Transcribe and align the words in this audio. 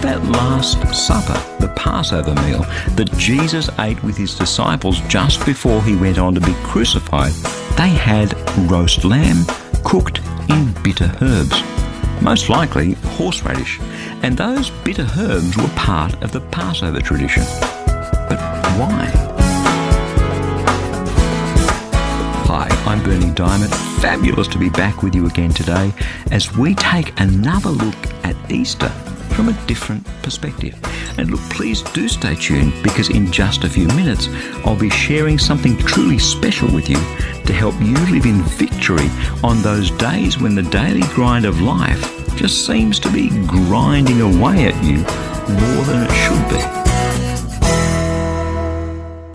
At 0.00 0.22
that 0.22 0.30
Last 0.30 0.94
Supper, 0.94 1.38
the 1.60 1.68
Passover 1.76 2.34
meal 2.46 2.60
that 2.96 3.12
Jesus 3.18 3.68
ate 3.80 4.02
with 4.02 4.16
his 4.16 4.34
disciples 4.34 4.98
just 5.08 5.44
before 5.44 5.82
he 5.82 5.94
went 5.94 6.16
on 6.16 6.34
to 6.34 6.40
be 6.40 6.54
crucified, 6.62 7.32
they 7.76 7.90
had 7.90 8.32
roast 8.70 9.04
lamb 9.04 9.44
cooked 9.84 10.22
in 10.48 10.72
bitter 10.82 11.14
herbs, 11.20 11.62
most 12.22 12.48
likely 12.48 12.94
horseradish, 13.18 13.78
and 14.22 14.38
those 14.38 14.70
bitter 14.70 15.06
herbs 15.18 15.54
were 15.58 15.68
part 15.76 16.14
of 16.22 16.32
the 16.32 16.40
Passover 16.40 17.02
tradition. 17.02 17.42
But 18.26 18.40
why? 18.78 19.04
Hi, 22.46 22.68
I'm 22.86 23.02
Berni 23.04 23.34
Dymet. 23.34 24.00
Fabulous 24.00 24.48
to 24.48 24.58
be 24.58 24.70
back 24.70 25.02
with 25.02 25.14
you 25.14 25.26
again 25.26 25.50
today 25.50 25.92
as 26.30 26.56
we 26.56 26.74
take 26.74 27.12
another 27.20 27.68
look 27.68 28.06
at 28.24 28.34
Easter 28.50 28.90
from 29.30 29.48
a 29.48 29.66
different 29.66 30.04
perspective. 30.22 30.78
And 31.18 31.30
look, 31.30 31.40
please 31.50 31.82
do 31.82 32.08
stay 32.08 32.34
tuned 32.34 32.72
because 32.82 33.10
in 33.10 33.30
just 33.30 33.64
a 33.64 33.68
few 33.68 33.86
minutes 33.88 34.28
I'll 34.64 34.78
be 34.78 34.90
sharing 34.90 35.38
something 35.38 35.76
truly 35.78 36.18
special 36.18 36.72
with 36.74 36.88
you 36.88 36.96
to 37.44 37.52
help 37.52 37.74
you 37.80 37.94
live 38.12 38.26
in 38.26 38.42
victory 38.42 39.08
on 39.42 39.62
those 39.62 39.90
days 39.92 40.38
when 40.38 40.54
the 40.54 40.62
daily 40.62 41.02
grind 41.14 41.44
of 41.44 41.60
life 41.60 42.00
just 42.36 42.66
seems 42.66 42.98
to 43.00 43.12
be 43.12 43.28
grinding 43.46 44.20
away 44.20 44.66
at 44.66 44.84
you 44.84 44.96
more 44.96 45.84
than 45.84 46.02
it 46.02 46.12
should 46.12 46.48
be. 46.48 46.80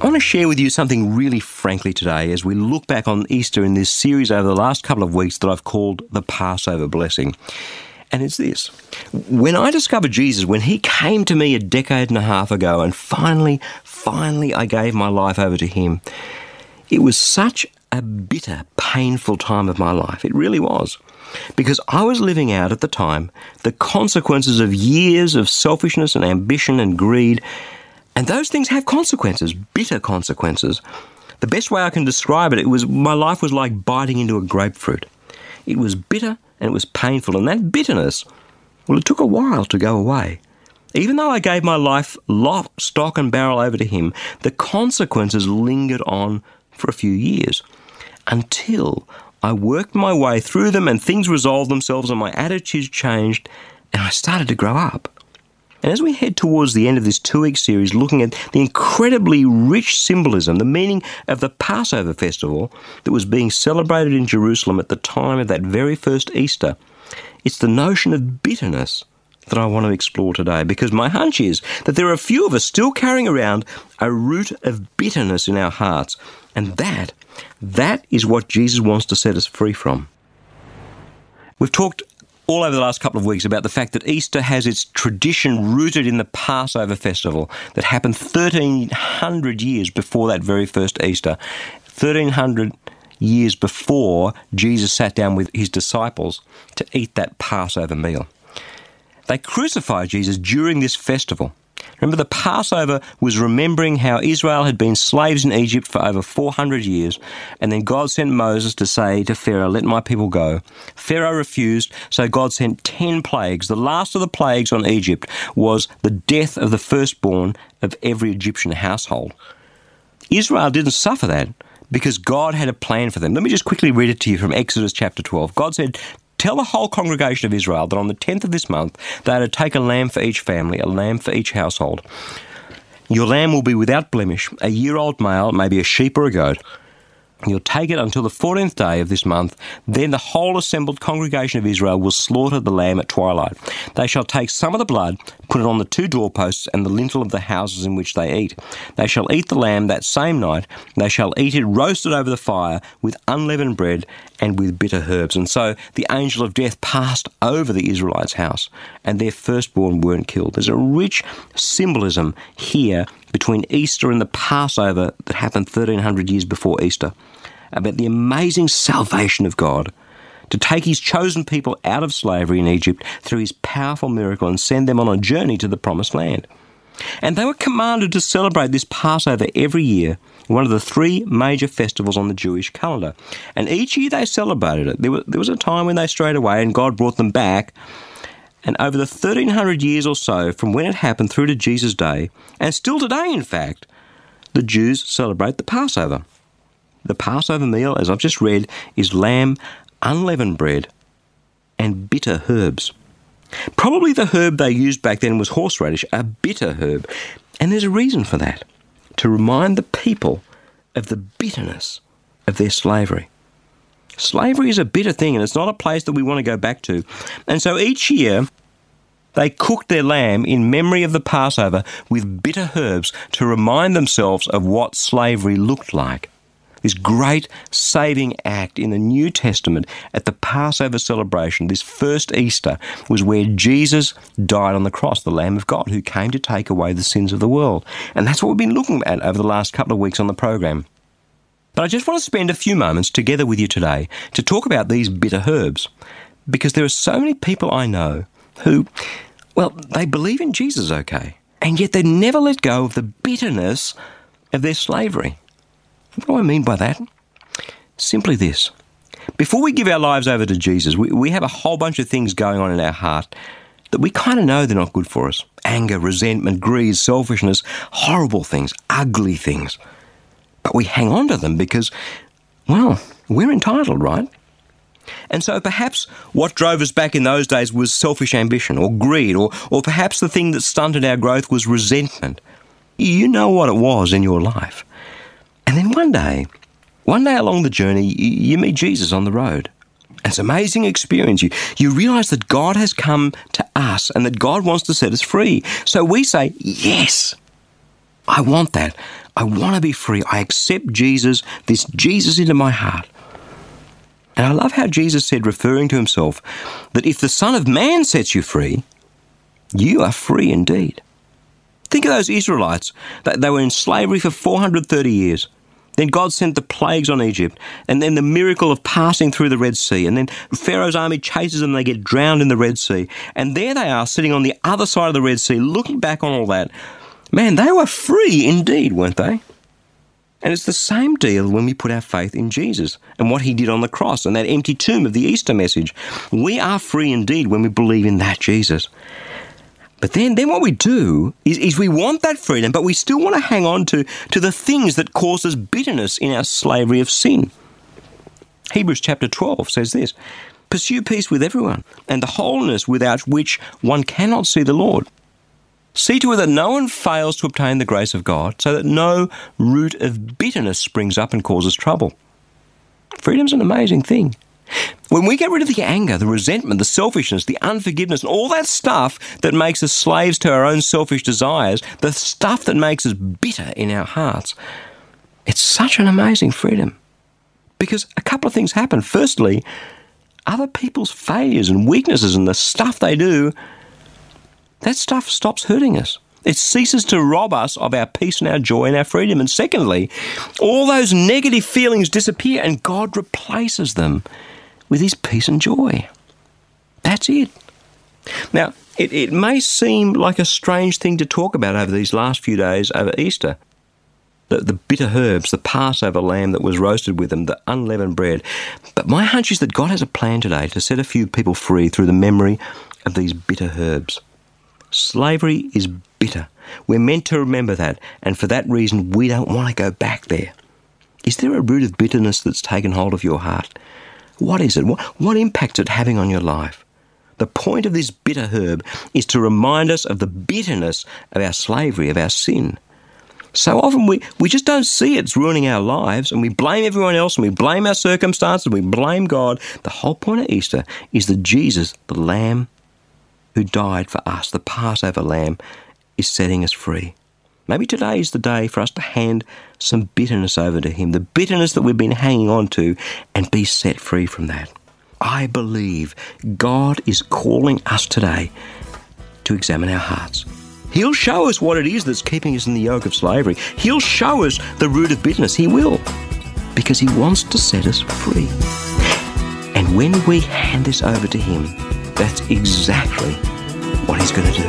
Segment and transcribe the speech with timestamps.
[0.05, 3.25] I want to share with you something really frankly today as we look back on
[3.27, 6.87] Easter in this series over the last couple of weeks that I've called the Passover
[6.87, 7.35] Blessing.
[8.11, 8.67] And it's this.
[9.29, 12.81] When I discovered Jesus, when he came to me a decade and a half ago,
[12.81, 16.01] and finally, finally I gave my life over to him,
[16.89, 20.23] it was such a bitter, painful time of my life.
[20.23, 20.97] It really was.
[21.55, 23.31] Because I was living out at the time
[23.63, 27.41] the consequences of years of selfishness and ambition and greed.
[28.15, 30.81] And those things have consequences, bitter consequences.
[31.41, 34.37] The best way I can describe it, it was my life was like biting into
[34.37, 35.05] a grapefruit.
[35.65, 37.37] It was bitter and it was painful.
[37.37, 38.25] And that bitterness,
[38.87, 40.39] well, it took a while to go away.
[40.93, 45.47] Even though I gave my life lock, stock, and barrel over to Him, the consequences
[45.47, 47.61] lingered on for a few years
[48.27, 49.07] until
[49.43, 53.49] I worked my way through them and things resolved themselves and my attitudes changed
[53.93, 55.14] and I started to grow up.
[55.83, 58.61] And as we head towards the end of this two week series, looking at the
[58.61, 62.71] incredibly rich symbolism, the meaning of the Passover festival
[63.03, 66.75] that was being celebrated in Jerusalem at the time of that very first Easter,
[67.43, 69.03] it's the notion of bitterness
[69.47, 72.45] that I want to explore today because my hunch is that there are a few
[72.47, 73.65] of us still carrying around
[73.99, 76.17] a root of bitterness in our hearts.
[76.55, 77.13] And that,
[77.61, 80.07] that is what Jesus wants to set us free from.
[81.59, 82.03] We've talked
[82.47, 85.73] all over the last couple of weeks about the fact that Easter has its tradition
[85.75, 91.37] rooted in the Passover festival that happened 1300 years before that very first Easter.
[91.85, 92.73] 1300
[93.19, 96.41] years before Jesus sat down with his disciples
[96.75, 98.27] to eat that Passover meal.
[99.27, 101.53] They crucified Jesus during this festival.
[101.99, 106.85] Remember, the Passover was remembering how Israel had been slaves in Egypt for over 400
[106.85, 107.19] years,
[107.61, 110.61] and then God sent Moses to say to Pharaoh, Let my people go.
[110.95, 113.67] Pharaoh refused, so God sent 10 plagues.
[113.67, 118.31] The last of the plagues on Egypt was the death of the firstborn of every
[118.31, 119.33] Egyptian household.
[120.29, 121.49] Israel didn't suffer that
[121.91, 123.33] because God had a plan for them.
[123.33, 125.53] Let me just quickly read it to you from Exodus chapter 12.
[125.55, 125.97] God said,
[126.37, 129.39] Tell the whole congregation of Israel that on the 10th of this month they are
[129.39, 132.01] to take a lamb for each family, a lamb for each household.
[133.09, 136.31] Your lamb will be without blemish, a year old male, maybe a sheep or a
[136.31, 136.57] goat.
[137.45, 139.55] You'll take it until the 14th day of this month.
[139.87, 143.57] Then the whole assembled congregation of Israel will slaughter the lamb at twilight.
[143.95, 145.17] They shall take some of the blood,
[145.49, 148.35] put it on the two doorposts and the lintel of the houses in which they
[148.35, 148.57] eat.
[148.95, 150.65] They shall eat the lamb that same night.
[150.95, 154.05] They shall eat it roasted over the fire with unleavened bread
[154.39, 155.35] and with bitter herbs.
[155.35, 158.69] And so the angel of death passed over the Israelites' house,
[159.03, 160.55] and their firstborn weren't killed.
[160.55, 161.23] There's a rich
[161.55, 167.11] symbolism here between Easter and the Passover that happened 1300 years before Easter
[167.73, 169.91] about the amazing salvation of God
[170.51, 174.57] to take his chosen people out of slavery in Egypt through his powerful miracle and
[174.57, 176.47] send them on a journey to the promised land.
[177.21, 180.17] And they were commanded to celebrate this Passover every year,
[180.47, 183.15] one of the three major festivals on the Jewish calendar.
[183.53, 185.01] And each year they celebrated it.
[185.01, 187.73] There was, there was a time when they strayed away and God brought them back.
[188.65, 192.29] And over the 1300 years or so from when it happened through to Jesus' day,
[192.59, 193.85] and still today in fact,
[194.53, 196.25] the Jews celebrate the Passover.
[197.03, 199.57] The Passover meal, as I've just read, is lamb,
[200.01, 200.87] unleavened bread,
[201.77, 202.91] and bitter herbs.
[203.75, 207.07] Probably the herb they used back then was horseradish, a bitter herb.
[207.59, 208.63] And there's a reason for that
[209.17, 210.43] to remind the people
[210.95, 212.01] of the bitterness
[212.47, 213.29] of their slavery.
[214.17, 216.57] Slavery is a bitter thing and it's not a place that we want to go
[216.57, 217.03] back to.
[217.47, 218.47] And so each year,
[219.33, 224.47] they cooked their lamb in memory of the Passover with bitter herbs to remind themselves
[224.47, 226.29] of what slavery looked like.
[226.81, 232.77] This great saving act in the New Testament at the Passover celebration, this first Easter,
[233.09, 234.13] was where Jesus
[234.45, 237.33] died on the cross, the Lamb of God, who came to take away the sins
[237.33, 237.83] of the world.
[238.13, 240.35] And that's what we've been looking at over the last couple of weeks on the
[240.35, 240.85] program.
[241.75, 244.65] But I just want to spend a few moments together with you today to talk
[244.65, 245.89] about these bitter herbs,
[246.49, 248.25] because there are so many people I know
[248.63, 248.87] who,
[249.55, 253.93] well, they believe in Jesus okay, and yet they never let go of the bitterness
[254.53, 255.37] of their slavery.
[256.15, 257.01] What do I mean by that?
[257.97, 258.71] Simply this.
[259.37, 262.07] Before we give our lives over to Jesus, we, we have a whole bunch of
[262.07, 263.35] things going on in our heart
[263.91, 268.43] that we kind of know they're not good for us anger, resentment, greed, selfishness, horrible
[268.43, 269.79] things, ugly things.
[270.65, 271.91] But we hang on to them because,
[272.67, 274.27] well, we're entitled, right?
[275.29, 279.35] And so perhaps what drove us back in those days was selfish ambition or greed,
[279.35, 282.41] or, or perhaps the thing that stunted our growth was resentment.
[282.97, 284.83] You know what it was in your life.
[285.67, 286.47] And then one day,
[287.03, 289.69] one day along the journey, you meet Jesus on the road.
[290.23, 291.43] It's an amazing experience.
[291.43, 295.13] You, you realize that God has come to us and that God wants to set
[295.13, 295.61] us free.
[295.85, 297.35] So we say, Yes,
[298.27, 298.95] I want that.
[299.37, 300.23] I want to be free.
[300.31, 303.07] I accept Jesus, this Jesus into my heart.
[304.37, 306.41] And I love how Jesus said, referring to himself,
[306.93, 308.83] that if the Son of Man sets you free,
[309.73, 311.01] you are free indeed.
[311.85, 312.91] Think of those Israelites.
[313.23, 315.47] They were in slavery for 430 years.
[315.97, 317.57] Then God sent the plagues on Egypt,
[317.87, 320.05] and then the miracle of passing through the Red Sea.
[320.05, 323.07] And then Pharaoh's army chases them, and they get drowned in the Red Sea.
[323.33, 326.21] And there they are, sitting on the other side of the Red Sea, looking back
[326.21, 326.69] on all that.
[327.31, 329.41] Man, they were free indeed, weren't they?
[330.41, 333.53] And it's the same deal when we put our faith in Jesus and what he
[333.53, 335.95] did on the cross and that empty tomb of the Easter message.
[336.31, 338.89] We are free indeed when we believe in that Jesus.
[340.01, 343.19] But then, then what we do is, is we want that freedom, but we still
[343.19, 346.99] want to hang on to, to the things that cause us bitterness in our slavery
[346.99, 347.49] of sin.
[348.71, 350.13] Hebrews chapter 12 says this
[350.69, 355.07] Pursue peace with everyone, and the wholeness without which one cannot see the Lord.
[355.95, 358.85] See to it that no one fails to obtain the grace of God, so that
[358.85, 362.13] no root of bitterness springs up and causes trouble.
[363.21, 364.35] Freedom's an amazing thing.
[365.09, 368.49] When we get rid of the anger, the resentment, the selfishness, the unforgiveness, and all
[368.49, 373.05] that stuff that makes us slaves to our own selfish desires, the stuff that makes
[373.05, 374.53] us bitter in our hearts,
[375.45, 376.97] it's such an amazing freedom.
[377.77, 379.01] Because a couple of things happen.
[379.01, 379.63] Firstly,
[380.45, 383.51] other people's failures and weaknesses and the stuff they do
[384.81, 386.17] that stuff stops hurting us.
[386.45, 389.39] It ceases to rob us of our peace and our joy and our freedom.
[389.39, 390.11] And secondly,
[390.59, 394.23] all those negative feelings disappear and God replaces them
[394.87, 396.07] with His peace and joy.
[397.01, 397.49] That's it.
[398.53, 402.41] Now, it, it may seem like a strange thing to talk about over these last
[402.41, 403.57] few days over Easter.
[404.49, 408.43] The, the bitter herbs, the Passover lamb that was roasted with them, the unleavened bread.
[408.93, 411.55] But my hunch is that God has a plan today to set a few people
[411.55, 412.59] free through the memory
[413.07, 414.21] of these bitter herbs.
[414.95, 416.47] Slavery is bitter.
[416.87, 420.27] We're meant to remember that, and for that reason, we don't want to go back
[420.27, 420.53] there.
[421.25, 423.77] Is there a root of bitterness that's taken hold of your heart?
[424.39, 424.85] What is it?
[424.85, 426.85] What, what impact is it having on your life?
[427.39, 431.51] The point of this bitter herb is to remind us of the bitterness of our
[431.51, 432.79] slavery, of our sin.
[433.51, 437.15] So often we, we just don't see it's ruining our lives and we blame everyone
[437.15, 439.59] else and we blame our circumstances and we blame God.
[439.83, 442.69] The whole point of Easter is that Jesus, the Lamb
[443.55, 445.57] who died for us, the Passover lamb,
[446.17, 447.15] is setting us free.
[447.67, 449.43] Maybe today is the day for us to hand
[449.79, 452.95] some bitterness over to Him, the bitterness that we've been hanging on to,
[453.33, 454.71] and be set free from that.
[455.19, 456.15] I believe
[456.57, 458.51] God is calling us today
[459.45, 460.45] to examine our hearts.
[460.91, 463.55] He'll show us what it is that's keeping us in the yoke of slavery.
[463.77, 465.55] He'll show us the root of bitterness.
[465.55, 465.99] He will,
[466.75, 468.47] because He wants to set us free.
[469.75, 473.33] And when we hand this over to Him, that's exactly
[474.07, 474.67] what he's going to do.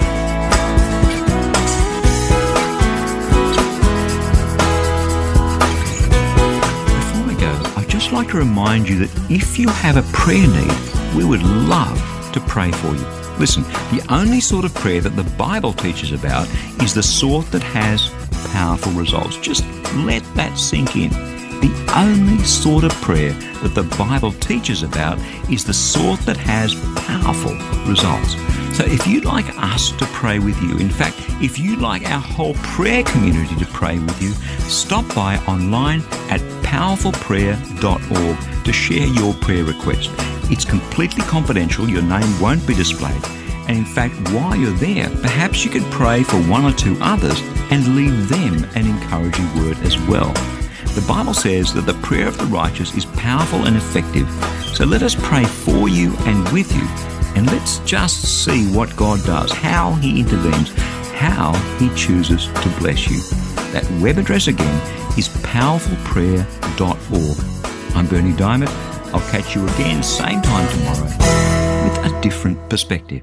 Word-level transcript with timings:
Before 6.96 7.26
we 7.26 7.34
go, 7.40 7.52
I'd 7.76 7.86
just 7.88 8.12
like 8.12 8.28
to 8.28 8.38
remind 8.38 8.88
you 8.88 8.98
that 9.06 9.30
if 9.30 9.58
you 9.58 9.68
have 9.68 9.96
a 9.96 10.02
prayer 10.12 10.46
need, 10.46 11.16
we 11.16 11.24
would 11.24 11.42
love 11.42 11.98
to 12.32 12.40
pray 12.40 12.72
for 12.72 12.88
you. 12.88 13.06
Listen, 13.38 13.62
the 13.92 14.04
only 14.10 14.40
sort 14.40 14.64
of 14.64 14.74
prayer 14.74 15.00
that 15.00 15.10
the 15.10 15.24
Bible 15.36 15.72
teaches 15.72 16.12
about 16.12 16.48
is 16.82 16.94
the 16.94 17.02
sort 17.02 17.46
that 17.52 17.62
has 17.62 18.10
powerful 18.52 18.92
results. 18.92 19.36
Just 19.36 19.64
let 19.94 20.22
that 20.34 20.58
sink 20.58 20.96
in. 20.96 21.25
The 21.60 21.92
only 21.96 22.42
sort 22.44 22.84
of 22.84 22.92
prayer 23.02 23.32
that 23.62 23.74
the 23.74 23.84
Bible 23.96 24.32
teaches 24.32 24.82
about 24.82 25.18
is 25.50 25.64
the 25.64 25.74
sort 25.74 26.20
that 26.20 26.36
has 26.36 26.74
powerful 27.06 27.54
results. 27.88 28.36
So 28.76 28.84
if 28.84 29.06
you'd 29.06 29.24
like 29.24 29.46
us 29.56 29.90
to 29.92 30.04
pray 30.06 30.38
with 30.38 30.60
you, 30.62 30.76
in 30.76 30.90
fact, 30.90 31.16
if 31.40 31.58
you'd 31.58 31.80
like 31.80 32.08
our 32.10 32.20
whole 32.20 32.54
prayer 32.56 33.02
community 33.04 33.56
to 33.56 33.66
pray 33.66 33.98
with 33.98 34.20
you, 34.20 34.32
stop 34.68 35.06
by 35.14 35.38
online 35.46 36.00
at 36.28 36.40
powerfulprayer.org 36.62 38.64
to 38.64 38.72
share 38.72 39.06
your 39.06 39.32
prayer 39.34 39.64
request. 39.64 40.10
It's 40.50 40.64
completely 40.64 41.22
confidential, 41.22 41.88
your 41.88 42.02
name 42.02 42.40
won't 42.40 42.66
be 42.66 42.74
displayed. 42.74 43.22
And 43.66 43.78
in 43.78 43.84
fact, 43.84 44.14
while 44.30 44.54
you're 44.54 44.70
there, 44.72 45.08
perhaps 45.22 45.64
you 45.64 45.70
could 45.70 45.90
pray 45.90 46.22
for 46.22 46.36
one 46.42 46.64
or 46.64 46.72
two 46.72 46.96
others 47.00 47.40
and 47.70 47.96
leave 47.96 48.28
them 48.28 48.64
an 48.74 48.86
encouraging 48.86 49.52
word 49.56 49.78
as 49.78 49.98
well. 50.06 50.32
The 50.96 51.04
Bible 51.06 51.34
says 51.34 51.72
that 51.74 51.84
the 51.84 51.92
prayer 52.00 52.26
of 52.26 52.38
the 52.38 52.46
righteous 52.46 52.96
is 52.96 53.04
powerful 53.04 53.66
and 53.66 53.76
effective. 53.76 54.26
So 54.74 54.86
let 54.86 55.02
us 55.02 55.14
pray 55.14 55.44
for 55.44 55.90
you 55.90 56.16
and 56.20 56.48
with 56.48 56.74
you. 56.74 56.88
And 57.36 57.46
let's 57.48 57.80
just 57.80 58.44
see 58.44 58.66
what 58.72 58.96
God 58.96 59.22
does, 59.26 59.52
how 59.52 59.92
He 59.96 60.20
intervenes, 60.20 60.72
how 61.12 61.52
He 61.78 61.90
chooses 61.94 62.46
to 62.46 62.70
bless 62.78 63.10
you. 63.10 63.20
That 63.72 63.86
web 64.00 64.16
address 64.16 64.46
again 64.46 64.80
is 65.18 65.28
powerfulprayer.org. 65.28 67.94
I'm 67.94 68.06
Berni 68.06 68.32
Dymet. 68.32 68.70
I'll 69.12 69.20
catch 69.30 69.54
you 69.54 69.68
again, 69.68 70.02
same 70.02 70.40
time 70.40 70.66
tomorrow, 70.78 71.10
with 71.84 71.98
a 72.06 72.18
different 72.22 72.70
perspective. 72.70 73.22